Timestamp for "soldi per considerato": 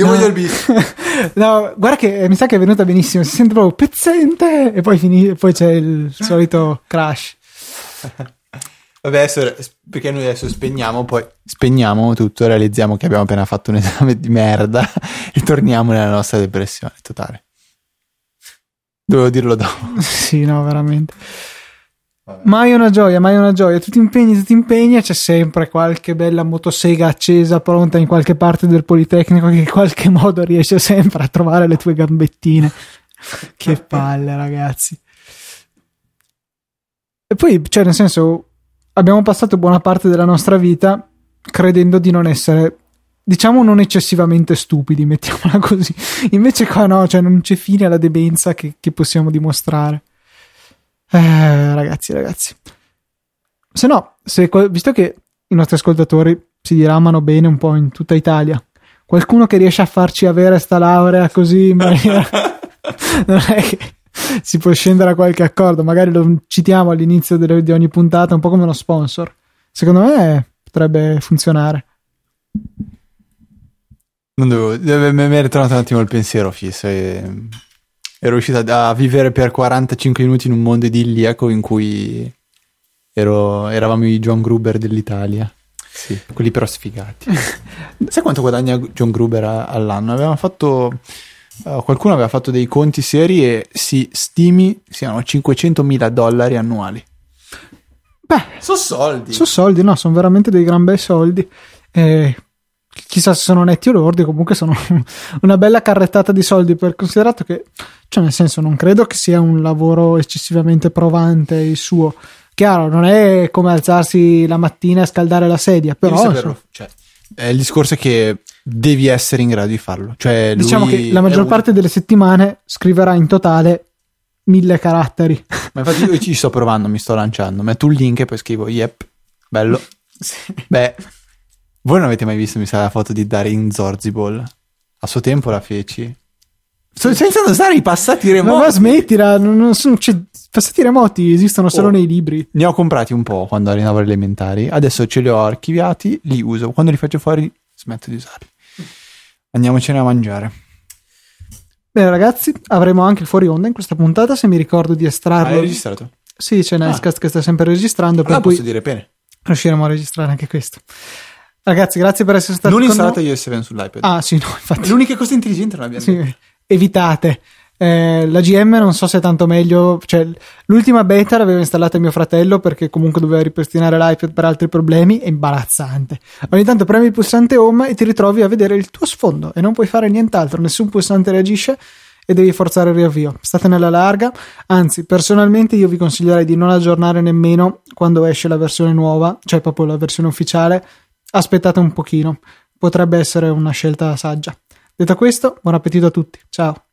106.42-107.44